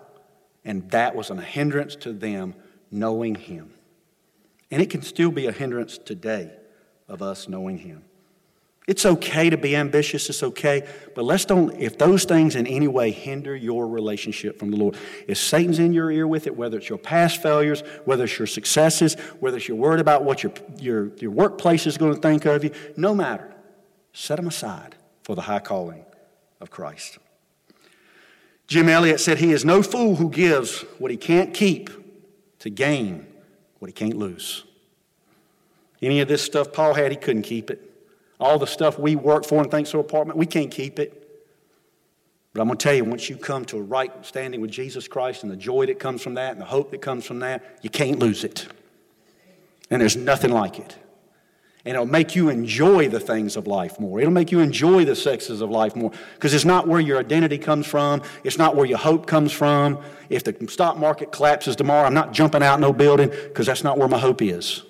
[0.63, 2.55] and that was a hindrance to them
[2.89, 3.73] knowing Him.
[4.71, 6.51] And it can still be a hindrance today
[7.09, 8.03] of us knowing Him.
[8.89, 10.81] It's okay to be ambitious, it's okay,
[11.13, 14.97] but let's don't, if those things in any way hinder your relationship from the Lord,
[15.27, 18.47] if Satan's in your ear with it, whether it's your past failures, whether it's your
[18.47, 22.45] successes, whether it's you're worried about what your, your, your workplace is going to think
[22.45, 23.53] of you, no matter,
[24.11, 26.03] set them aside for the high calling
[26.59, 27.19] of Christ.
[28.65, 31.91] Jim Elliot said, He is no fool who gives what he can't keep
[32.57, 33.27] to gain
[33.77, 34.63] what he can't lose.
[36.01, 37.85] Any of this stuff Paul had, he couldn't keep it.
[38.39, 41.19] All the stuff we work for and think so apartment, we can't keep it.
[42.53, 45.07] But I'm going to tell you, once you come to a right standing with Jesus
[45.07, 47.79] Christ and the joy that comes from that and the hope that comes from that,
[47.81, 48.67] you can't lose it.
[49.91, 50.97] And there's nothing like it.
[51.85, 54.19] And it'll make you enjoy the things of life more.
[54.19, 57.57] It'll make you enjoy the sexes of life more because it's not where your identity
[57.57, 58.21] comes from.
[58.43, 59.99] It's not where your hope comes from.
[60.29, 63.97] If the stock market collapses tomorrow, I'm not jumping out no building because that's not
[63.97, 64.83] where my hope is.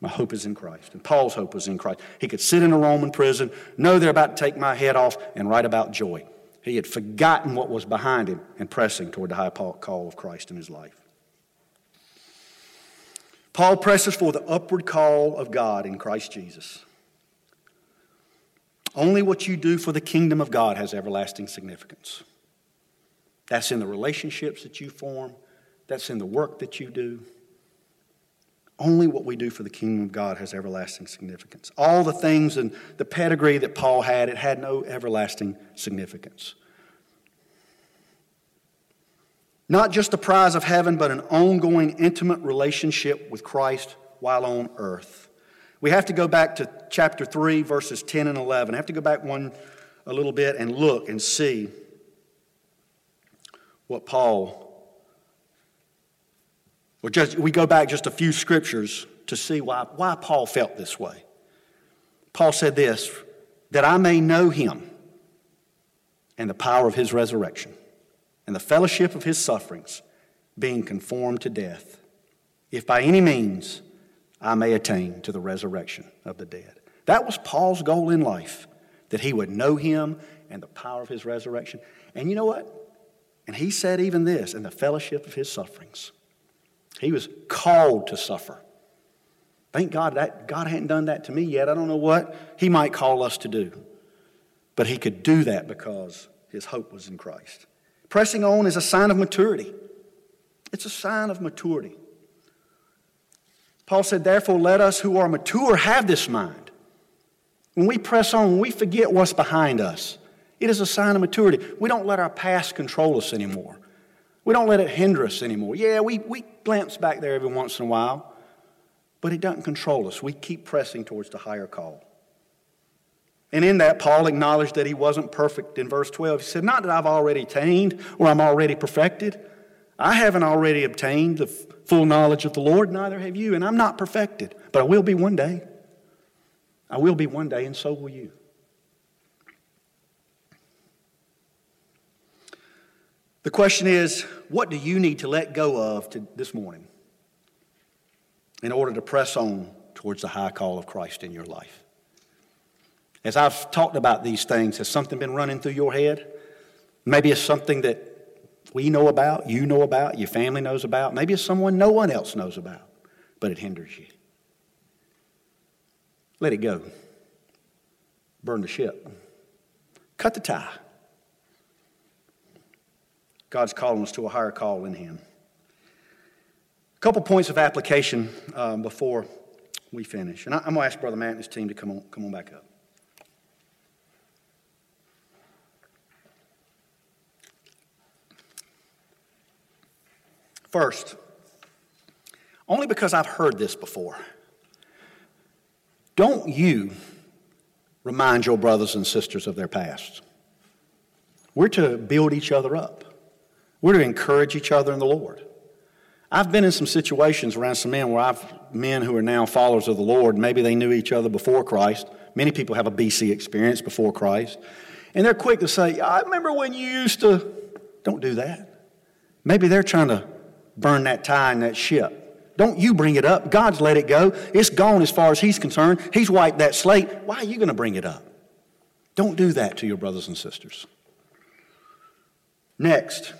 [0.00, 0.94] My hope is in Christ.
[0.94, 2.00] And Paul's hope was in Christ.
[2.18, 5.16] He could sit in a Roman prison, know they're about to take my head off,
[5.36, 6.24] and write about joy.
[6.62, 10.50] He had forgotten what was behind him and pressing toward the high call of Christ
[10.50, 10.96] in his life.
[13.52, 16.84] Paul presses for the upward call of God in Christ Jesus.
[18.94, 22.22] Only what you do for the kingdom of God has everlasting significance.
[23.48, 25.34] That's in the relationships that you form,
[25.88, 27.20] that's in the work that you do.
[28.80, 31.70] Only what we do for the kingdom of God has everlasting significance.
[31.76, 36.54] All the things and the pedigree that Paul had, it had no everlasting significance.
[39.68, 44.70] Not just the prize of heaven, but an ongoing intimate relationship with Christ while on
[44.78, 45.28] earth.
[45.82, 48.74] We have to go back to chapter 3, verses 10 and 11.
[48.74, 49.52] I have to go back one
[50.06, 51.68] a little bit and look and see
[53.86, 54.69] what Paul,
[57.02, 60.76] or just, we go back just a few scriptures to see why, why Paul felt
[60.76, 61.24] this way.
[62.32, 63.10] Paul said this
[63.70, 64.90] that I may know him
[66.36, 67.72] and the power of his resurrection
[68.46, 70.02] and the fellowship of his sufferings,
[70.58, 72.00] being conformed to death,
[72.70, 73.82] if by any means
[74.40, 76.80] I may attain to the resurrection of the dead.
[77.06, 78.66] That was Paul's goal in life,
[79.10, 81.80] that he would know him and the power of his resurrection.
[82.14, 82.90] And you know what?
[83.46, 86.12] And he said even this in the fellowship of his sufferings.
[87.00, 88.62] He was called to suffer.
[89.72, 91.70] Thank God that God hadn't done that to me yet.
[91.70, 93.72] I don't know what he might call us to do.
[94.76, 97.64] But he could do that because his hope was in Christ.
[98.10, 99.72] Pressing on is a sign of maturity.
[100.72, 101.96] It's a sign of maturity.
[103.86, 106.70] Paul said, Therefore, let us who are mature have this mind.
[107.74, 110.18] When we press on, we forget what's behind us,
[110.58, 111.64] it is a sign of maturity.
[111.78, 113.79] We don't let our past control us anymore.
[114.44, 115.74] We don't let it hinder us anymore.
[115.74, 118.34] Yeah, we, we glance back there every once in a while,
[119.20, 120.22] but it doesn't control us.
[120.22, 122.04] We keep pressing towards the higher call.
[123.52, 126.40] And in that, Paul acknowledged that he wasn't perfect in verse 12.
[126.40, 129.40] He said, Not that I've already attained or I'm already perfected.
[129.98, 133.76] I haven't already obtained the full knowledge of the Lord, neither have you, and I'm
[133.76, 135.62] not perfected, but I will be one day.
[136.88, 138.32] I will be one day, and so will you.
[143.42, 146.86] The question is, what do you need to let go of to, this morning
[148.62, 151.82] in order to press on towards the high call of Christ in your life?
[153.24, 156.26] As I've talked about these things, has something been running through your head?
[157.04, 158.06] Maybe it's something that
[158.72, 161.14] we know about, you know about, your family knows about.
[161.14, 162.88] Maybe it's someone no one else knows about,
[163.40, 164.06] but it hinders you.
[166.40, 166.82] Let it go.
[168.44, 169.08] Burn the ship.
[170.16, 170.72] Cut the tie.
[173.50, 175.18] God's calling us to a higher call in Him.
[176.96, 179.26] A couple points of application um, before
[179.92, 180.46] we finish.
[180.46, 182.24] And I, am going to ask Brother Matt and his team to come on, come
[182.24, 182.64] on back up.
[190.70, 191.16] First,
[192.68, 194.16] only because I've heard this before,
[196.14, 196.92] don't you
[198.04, 200.22] remind your brothers and sisters of their past.
[201.54, 203.04] We're to build each other up,
[203.82, 205.44] we're to encourage each other in the Lord.
[206.32, 209.88] I've been in some situations around some men where I've men who are now followers
[209.88, 210.38] of the Lord.
[210.38, 212.06] Maybe they knew each other before Christ.
[212.34, 214.58] Many people have a BC experience before Christ.
[215.14, 217.52] And they're quick to say, I remember when you used to.
[218.04, 218.86] Don't do that.
[219.44, 220.26] Maybe they're trying to
[220.76, 222.56] burn that tie in that ship.
[222.56, 223.50] Don't you bring it up.
[223.50, 224.32] God's let it go.
[224.54, 226.00] It's gone as far as He's concerned.
[226.12, 227.08] He's wiped that slate.
[227.24, 228.24] Why are you going to bring it up?
[229.14, 230.86] Don't do that to your brothers and sisters.
[232.78, 233.34] Next,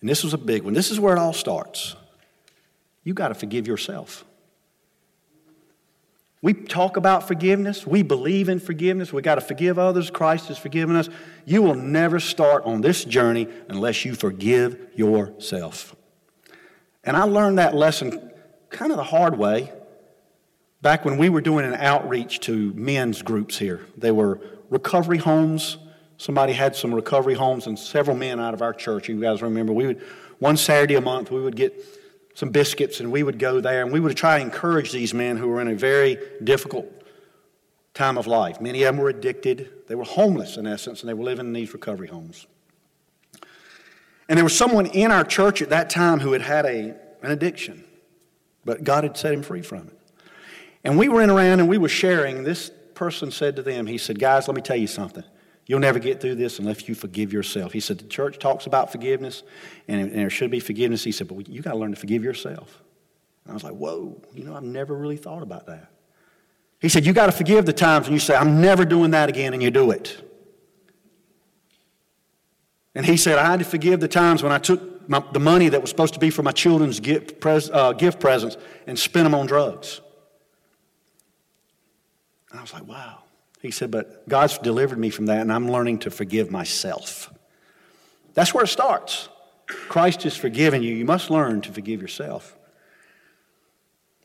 [0.00, 1.96] and this was a big one, this is where it all starts.
[3.04, 4.24] You got to forgive yourself.
[6.42, 7.86] We talk about forgiveness.
[7.86, 9.12] We believe in forgiveness.
[9.12, 10.10] We got to forgive others.
[10.10, 11.10] Christ has forgiven us.
[11.44, 15.94] You will never start on this journey unless you forgive yourself.
[17.04, 18.30] And I learned that lesson
[18.70, 19.70] kind of the hard way
[20.80, 23.80] back when we were doing an outreach to men's groups here.
[23.98, 24.40] They were
[24.70, 25.76] recovery homes.
[26.20, 29.08] Somebody had some recovery homes, and several men out of our church.
[29.08, 30.02] You guys remember, we would
[30.38, 31.82] one Saturday a month we would get
[32.34, 35.38] some biscuits, and we would go there and we would try to encourage these men
[35.38, 36.92] who were in a very difficult
[37.94, 38.60] time of life.
[38.60, 41.52] Many of them were addicted, they were homeless in essence, and they were living in
[41.54, 42.46] these recovery homes.
[44.28, 47.30] And there was someone in our church at that time who had had a, an
[47.30, 47.82] addiction,
[48.66, 49.98] but God had set him free from it.
[50.84, 52.42] And we went around and we were sharing.
[52.42, 55.24] This person said to them, he said, Guys, let me tell you something.
[55.70, 57.72] You'll never get through this unless you forgive yourself.
[57.72, 59.44] He said, The church talks about forgiveness,
[59.86, 61.04] and, and there should be forgiveness.
[61.04, 62.82] He said, But you got to learn to forgive yourself.
[63.44, 65.92] And I was like, Whoa, you know, I've never really thought about that.
[66.80, 69.28] He said, You got to forgive the times when you say, I'm never doing that
[69.28, 70.20] again, and you do it.
[72.96, 75.68] And he said, I had to forgive the times when I took my, the money
[75.68, 78.56] that was supposed to be for my children's gift, pres, uh, gift presents
[78.88, 80.00] and spent them on drugs.
[82.50, 83.22] And I was like, wow.
[83.60, 87.32] He said, but God's delivered me from that, and I'm learning to forgive myself.
[88.34, 89.28] That's where it starts.
[89.66, 90.94] Christ has forgiven you.
[90.94, 92.56] You must learn to forgive yourself.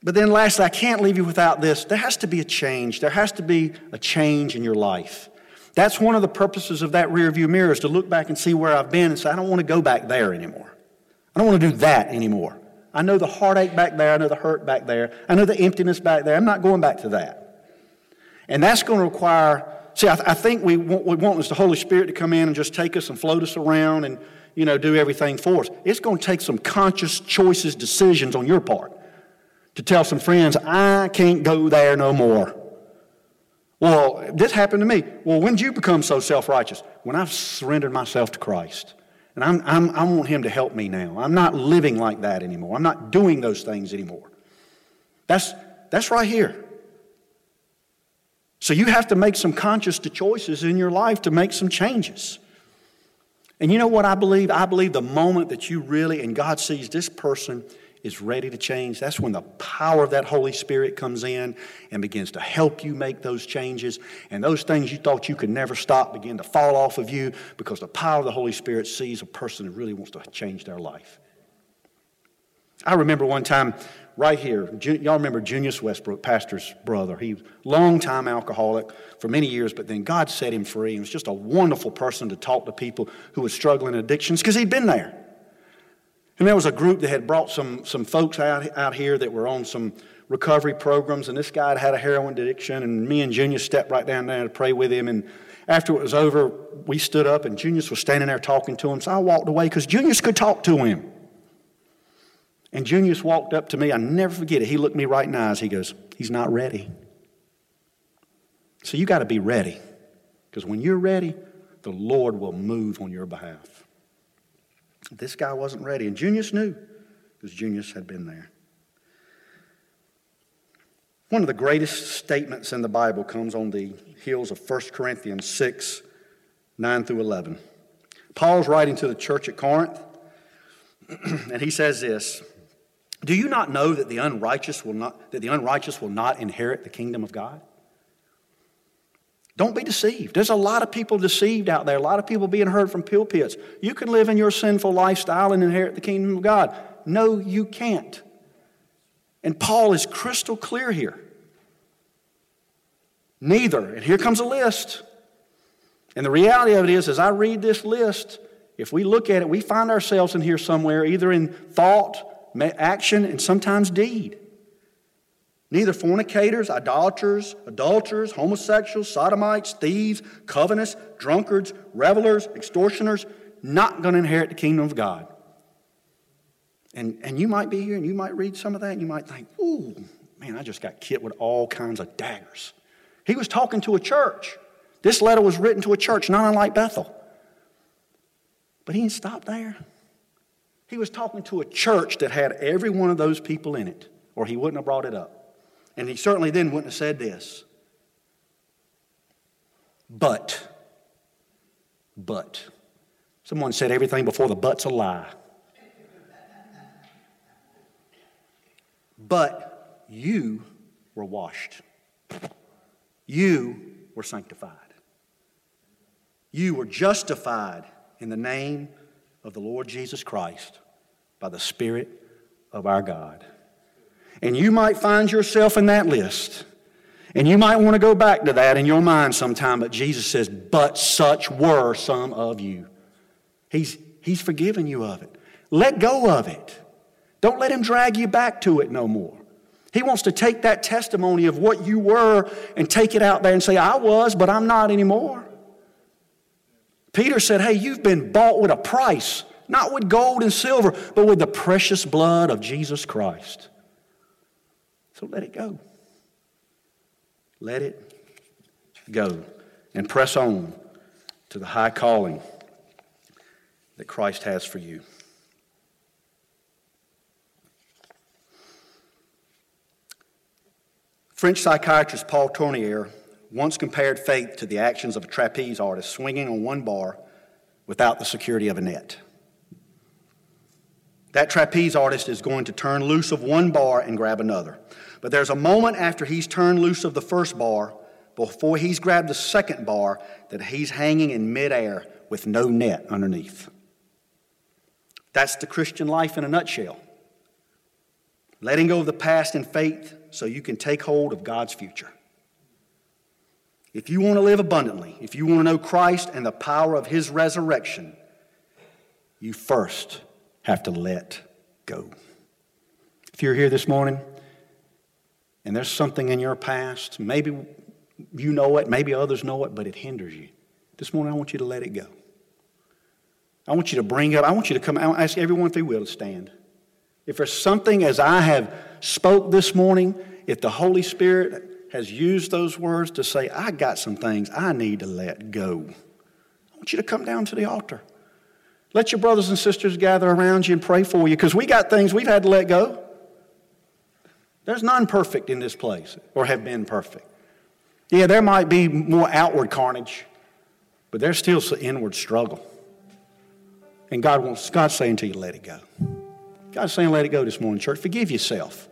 [0.02, 1.84] But then, lastly, I can't leave you without this.
[1.84, 3.00] There has to be a change.
[3.00, 5.30] There has to be a change in your life.
[5.74, 8.38] That's one of the purposes of that rear view mirror is to look back and
[8.38, 10.72] see where I've been and say, I don't want to go back there anymore.
[11.36, 12.58] I don't want to do that anymore.
[12.94, 14.14] I know the heartache back there.
[14.14, 15.12] I know the hurt back there.
[15.28, 16.36] I know the emptiness back there.
[16.36, 17.45] I'm not going back to that.
[18.48, 21.56] And that's going to require, see, I, I think we want, we want is the
[21.56, 24.20] Holy Spirit to come in and just take us and float us around and,
[24.56, 25.70] you know, do everything for us.
[25.84, 28.92] It's going to take some conscious choices, decisions on your part
[29.76, 32.56] to tell some friends, I can't go there no more.
[33.80, 35.04] Well, this happened to me.
[35.26, 36.82] Well, when did you become so self righteous?
[37.04, 38.94] When I've surrendered myself to Christ.
[39.36, 41.20] And I'm, I'm, i want Him to help me now.
[41.20, 42.76] I'm not living like that anymore.
[42.78, 44.32] I'm not doing those things anymore.
[45.28, 45.54] That's,
[45.92, 46.65] that's right here.
[48.66, 52.40] So you have to make some conscious choices in your life to make some changes.
[53.60, 54.50] And you know what I believe?
[54.50, 57.64] I believe the moment that you really, and God sees this person
[58.02, 61.56] is ready to change, that's when the power of that Holy Spirit comes in
[61.92, 64.00] and begins to help you make those changes.
[64.32, 67.34] And those things you thought you could never stop begin to fall off of you
[67.58, 70.64] because the power of the Holy Spirit sees a person who really wants to change
[70.64, 71.20] their life.
[72.84, 73.76] I remember one time
[74.18, 77.18] right here, y'all remember Junius Westbrook, pastor's brother.
[77.18, 78.90] He was a long-time alcoholic
[79.20, 80.94] for many years, but then God set him free.
[80.94, 84.42] He was just a wonderful person to talk to people who were struggling in addictions
[84.42, 85.22] because he'd been there.
[86.38, 89.32] And there was a group that had brought some, some folks out, out here that
[89.32, 89.94] were on some
[90.28, 93.92] recovery programs, and this guy had had a heroin addiction, and me and Junius stepped
[93.92, 95.08] right down there to pray with him.
[95.08, 95.30] And
[95.68, 96.52] after it was over,
[96.88, 99.02] we stood up, and Junius was standing there talking to him.
[99.02, 101.12] So I walked away because Junius could talk to him.
[102.76, 103.94] And Junius walked up to me.
[103.94, 104.68] I never forget it.
[104.68, 105.62] He looked me right in the eyes.
[105.62, 106.92] He goes, He's not ready.
[108.84, 109.78] So you got to be ready.
[110.50, 111.36] Because when you're ready,
[111.84, 113.86] the Lord will move on your behalf.
[115.10, 116.06] This guy wasn't ready.
[116.06, 116.76] And Junius knew
[117.38, 118.52] because Junius had been there.
[121.30, 125.46] One of the greatest statements in the Bible comes on the heels of 1 Corinthians
[125.46, 126.02] 6
[126.78, 127.58] 9 through 11.
[128.36, 129.98] Paul's writing to the church at Corinth,
[131.08, 132.44] and he says this
[133.26, 136.84] Do you not know that the unrighteous will not, that the unrighteous will not inherit
[136.84, 137.60] the kingdom of God?
[139.58, 140.36] Don't be deceived.
[140.36, 143.02] There's a lot of people deceived out there, a lot of people being heard from
[143.02, 143.56] pulpits.
[143.82, 146.76] You can live in your sinful lifestyle and inherit the kingdom of God.
[147.06, 148.22] No, you can't.
[149.44, 151.20] And Paul is crystal clear here.
[153.42, 153.96] Neither.
[153.96, 155.02] And here comes a list.
[156.16, 158.40] And the reality of it is, as I read this list,
[158.78, 163.26] if we look at it, we find ourselves in here somewhere, either in thought, action,
[163.26, 164.38] and sometimes deed.
[165.72, 173.26] Neither fornicators, idolaters, adulterers, homosexuals, sodomites, thieves, covetous, drunkards, revelers, extortioners,
[173.62, 175.28] not going to inherit the kingdom of God.
[176.94, 179.08] And, and you might be here and you might read some of that and you
[179.08, 179.96] might think, ooh,
[180.40, 182.74] man, I just got hit with all kinds of daggers.
[183.26, 184.58] He was talking to a church.
[185.02, 187.14] This letter was written to a church, not unlike Bethel.
[188.86, 189.76] But he didn't stop there.
[190.88, 194.08] He was talking to a church that had every one of those people in it,
[194.36, 195.56] or he wouldn't have brought it up.
[195.98, 197.64] And he certainly then wouldn't have said this.
[200.10, 200.68] But,
[202.16, 202.64] but,
[203.44, 205.28] someone said everything before the but's a lie.
[209.18, 210.64] But you
[211.16, 211.82] were washed.
[213.26, 214.72] You were sanctified.
[216.52, 217.86] You were justified
[218.20, 218.90] in the name
[219.46, 220.80] of the Lord Jesus Christ
[221.40, 222.10] by the Spirit
[222.72, 223.46] of our God.
[224.42, 226.66] And you might find yourself in that list.
[227.36, 230.26] And you might want to go back to that in your mind sometime, but Jesus
[230.26, 232.88] says, But such were some of you.
[233.70, 235.38] He's, he's forgiven you of it.
[235.70, 236.80] Let go of it.
[237.40, 239.38] Don't let him drag you back to it no more.
[239.94, 243.54] He wants to take that testimony of what you were and take it out there
[243.54, 245.45] and say, I was, but I'm not anymore.
[247.16, 251.26] Peter said, Hey, you've been bought with a price, not with gold and silver, but
[251.26, 253.70] with the precious blood of Jesus Christ.
[255.14, 255.80] So let it go.
[257.62, 258.12] let it
[259.10, 259.44] go
[259.94, 260.74] and press on
[261.50, 262.42] to the high calling
[263.96, 265.02] that Christ has for you.
[271.34, 273.10] French psychiatrist Paul Tournier
[273.56, 277.18] once compared faith to the actions of a trapeze artist swinging on one bar
[277.88, 279.18] without the security of a net.
[281.32, 284.78] That trapeze artist is going to turn loose of one bar and grab another.
[285.22, 287.94] But there's a moment after he's turned loose of the first bar,
[288.36, 293.70] before he's grabbed the second bar, that he's hanging in midair with no net underneath.
[295.32, 297.00] That's the Christian life in a nutshell.
[298.60, 302.12] Letting go of the past in faith so you can take hold of God's future.
[303.96, 306.96] If you want to live abundantly, if you want to know Christ and the power
[306.96, 308.14] of his resurrection,
[309.40, 310.20] you first
[310.64, 311.40] have to let
[311.86, 312.10] go.
[313.34, 314.20] If you're here this morning
[315.64, 317.58] and there's something in your past, maybe
[318.36, 320.50] you know it, maybe others know it, but it hinders you.
[320.98, 322.08] This morning, I want you to let it go.
[323.66, 325.18] I want you to bring up, I want you to come, out.
[325.18, 326.52] I ask everyone if they will to stand.
[327.26, 330.16] If there's something as I have spoke this morning,
[330.48, 334.74] if the Holy Spirit has used those words to say, I got some things I
[334.74, 335.86] need to let go,
[336.74, 338.02] I want you to come down to the altar.
[338.94, 341.90] Let your brothers and sisters gather around you and pray for you because we got
[341.90, 343.02] things we've had to let go.
[344.66, 347.28] There's none perfect in this place or have been perfect.
[348.10, 350.26] Yeah, there might be more outward carnage,
[351.12, 352.66] but there's still some inward struggle.
[354.12, 355.80] And God wants, God's saying to you, let it go.
[356.72, 358.00] God's saying, let it go this morning, church.
[358.00, 358.88] Forgive yourself.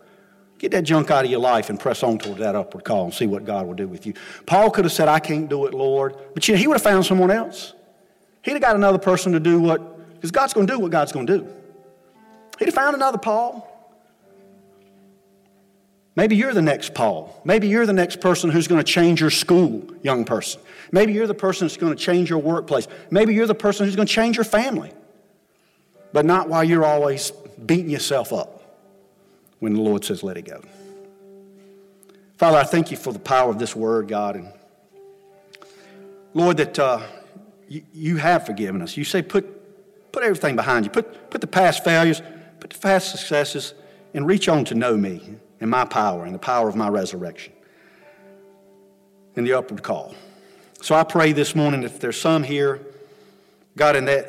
[0.64, 3.14] Get that junk out of your life and press on toward that upward call and
[3.14, 4.14] see what God will do with you.
[4.45, 6.16] Paul could have said, I can't do it, Lord.
[6.34, 7.74] But you know, he would have found someone else.
[8.43, 11.11] He'd have got another person to do what, because God's going to do what God's
[11.11, 11.53] going to do.
[12.59, 13.70] He'd have found another Paul.
[16.16, 17.41] Maybe you're the next Paul.
[17.43, 20.61] Maybe you're the next person who's going to change your school, young person.
[20.93, 22.88] Maybe you're the person who's going to change your workplace.
[23.11, 24.93] Maybe you're the person who's going to change your family.
[26.14, 27.32] But not while you're always
[27.66, 28.53] beating yourself up
[29.64, 30.61] when the Lord says, let it go.
[32.36, 34.36] Father, I thank you for the power of this word, God.
[34.36, 34.51] And
[36.34, 36.99] Lord, that uh,
[37.70, 38.97] you, you have forgiven us.
[38.97, 42.22] You say, put, put everything behind you, put, put the past failures,
[42.59, 43.74] put the past successes,
[44.14, 47.53] and reach on to know me and my power and the power of my resurrection
[49.38, 50.14] and the upward call.
[50.82, 52.82] So I pray this morning if there's some here,
[53.78, 54.28] God, in, that,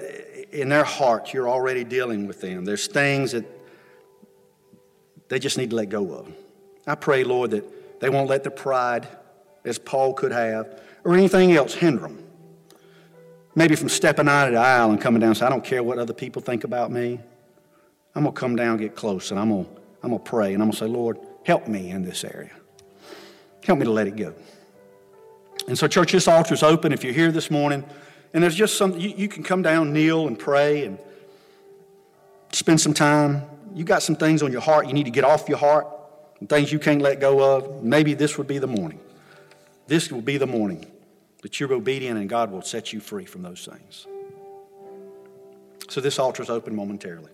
[0.52, 2.64] in their heart, you're already dealing with them.
[2.64, 3.44] There's things that
[5.28, 6.32] they just need to let go of.
[6.86, 9.08] I pray, Lord, that they won't let the pride,
[9.64, 12.22] as Paul could have, or anything else hinder them.
[13.54, 15.98] Maybe from stepping out of the aisle and coming down say, I don't care what
[15.98, 17.20] other people think about me.
[18.14, 19.70] I'm going to come down, get close, and I'm going to
[20.04, 22.50] I'm to pray and I'm going to say, Lord, help me in this area.
[23.64, 24.34] Help me to let it go.
[25.66, 26.92] And so, church, this altar is open.
[26.92, 27.84] If you're here this morning
[28.34, 30.98] and there's just something, you, you can come down, kneel, and pray and
[32.52, 33.44] spend some time.
[33.74, 35.86] You got some things on your heart you need to get off your heart,
[36.48, 37.82] things you can't let go of.
[37.82, 39.00] Maybe this would be the morning.
[39.86, 40.86] This will be the morning
[41.42, 44.06] that you're obedient and God will set you free from those things.
[45.90, 47.30] So, this altar is open momentarily.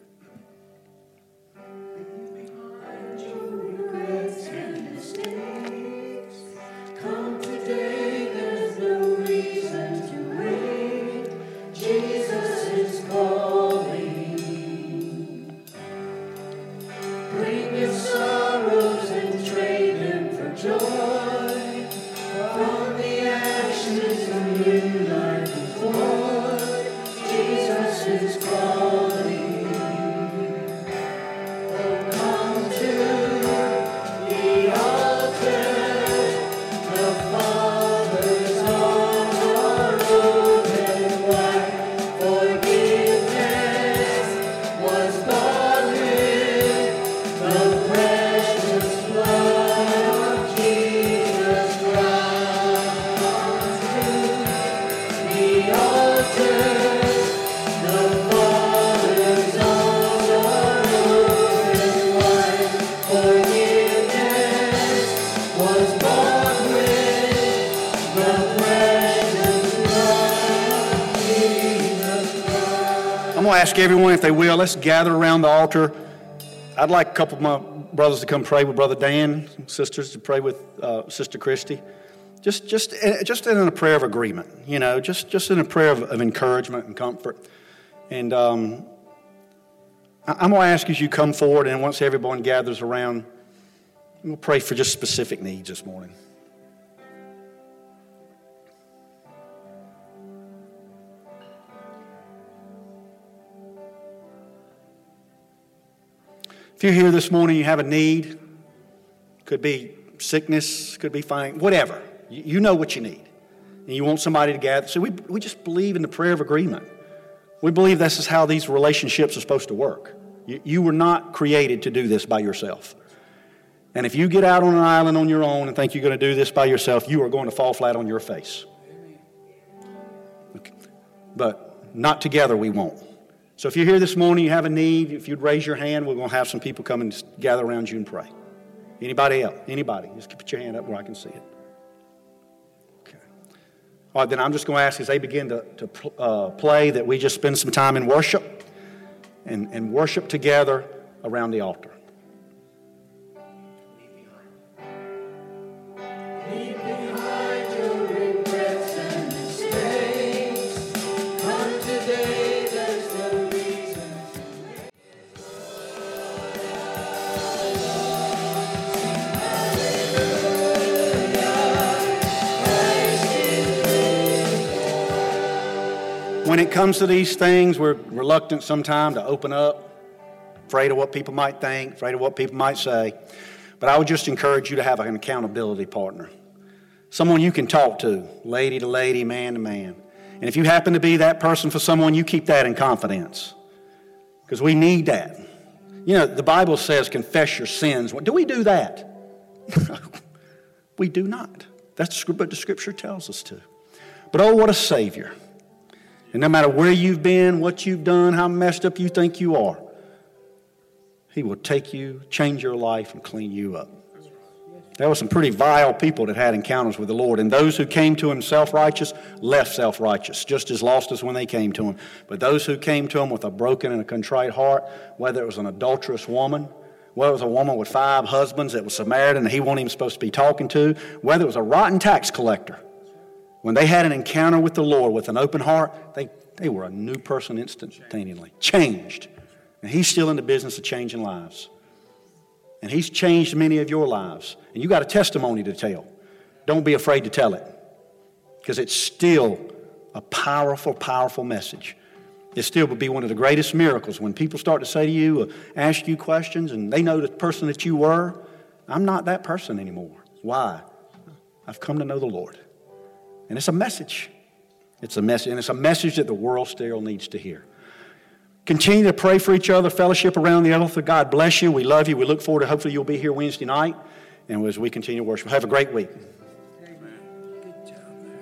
[73.61, 75.93] Ask everyone, if they will, let's gather around the altar.
[76.79, 77.59] I'd like a couple of my
[77.93, 81.79] brothers to come pray with Brother Dan, sisters to pray with uh, Sister Christy.
[82.41, 85.65] Just, just, eh, just in a prayer of agreement, you know, just, just in a
[85.65, 87.37] prayer of, of encouragement and comfort.
[88.09, 88.87] And um,
[90.27, 93.27] I'm going to ask as you come forward, and once everyone gathers around,
[94.25, 96.15] we'll pray for just specific needs this morning.
[106.81, 108.39] If you're here this morning, you have a need,
[109.45, 112.01] could be sickness, could be fine, whatever.
[112.31, 113.21] You, know what you need.
[113.87, 114.89] And you want somebody to gather.
[114.89, 116.89] So we, we just believe in the prayer of agreement.
[117.61, 120.17] We believe this is how these relationships are supposed to work.
[120.47, 122.95] You, you were not created to do this by yourself.
[123.95, 126.19] And if you get out on an island on your own and think you're going
[126.19, 128.65] to do this by yourself, you are going to fall flat on your face.
[130.57, 130.73] Okay.
[131.37, 133.10] But not together, we won't.
[133.61, 136.07] So if you're here this morning, you have a need, if you'd raise your hand,
[136.07, 138.27] we're going to have some people come and gather around you and pray.
[139.03, 139.59] Anybody else?
[139.69, 140.09] Anybody?
[140.17, 141.43] Just put your hand up where I can see it.
[143.01, 143.19] Okay.
[144.15, 146.91] All right, then I'm just going to ask as they begin to, to uh, play
[146.91, 148.65] that we just spend some time in worship
[149.45, 150.87] and, and worship together
[151.23, 151.91] around the altar.
[176.61, 179.97] When it comes to these things, we're reluctant sometimes to open up,
[180.67, 183.15] afraid of what people might think, afraid of what people might say.
[183.79, 186.29] But I would just encourage you to have an accountability partner.
[187.09, 189.97] Someone you can talk to, lady to lady, man to man.
[190.35, 193.55] And if you happen to be that person for someone, you keep that in confidence.
[194.43, 195.41] Because we need that.
[196.05, 198.13] You know, the Bible says confess your sins.
[198.13, 199.09] Do we do that?
[200.99, 201.65] we do not.
[201.97, 203.63] That's what the scripture tells us to.
[204.31, 205.33] But oh, what a Savior.
[206.33, 209.57] And no matter where you've been, what you've done, how messed up you think you
[209.57, 209.79] are,
[211.33, 213.89] He will take you, change your life, and clean you up.
[215.01, 217.87] There were some pretty vile people that had encounters with the Lord, and those who
[217.87, 221.73] came to Him self righteous left self righteous, just as lost as when they came
[221.73, 221.97] to Him.
[222.29, 224.85] But those who came to Him with a broken and a contrite heart,
[225.17, 226.69] whether it was an adulterous woman,
[227.15, 229.89] whether it was a woman with five husbands that was Samaritan that He wasn't even
[229.89, 232.79] supposed to be talking to, whether it was a rotten tax collector,
[233.63, 236.85] when they had an encounter with the Lord with an open heart, they, they were
[236.85, 239.29] a new person instantaneously, changed.
[239.83, 241.69] And He's still in the business of changing lives.
[242.83, 244.57] And He's changed many of your lives.
[244.75, 246.07] And you got a testimony to tell.
[246.67, 247.65] Don't be afraid to tell it
[248.61, 249.59] because it's still
[250.15, 251.97] a powerful, powerful message.
[252.55, 255.13] It still would be one of the greatest miracles when people start to say to
[255.13, 255.47] you, uh,
[255.77, 258.35] ask you questions, and they know the person that you were.
[258.89, 260.25] I'm not that person anymore.
[260.43, 260.83] Why?
[261.67, 262.59] I've come to know the Lord.
[263.51, 264.31] And it's a message.
[265.03, 267.65] It's a message, and it's a message that the world still needs to hear.
[268.65, 271.03] Continue to pray for each other, fellowship around the altar.
[271.03, 271.73] God bless you.
[271.73, 272.17] We love you.
[272.17, 273.97] We look forward to hopefully you'll be here Wednesday night.
[274.49, 276.11] And as we continue to worship, have a great week.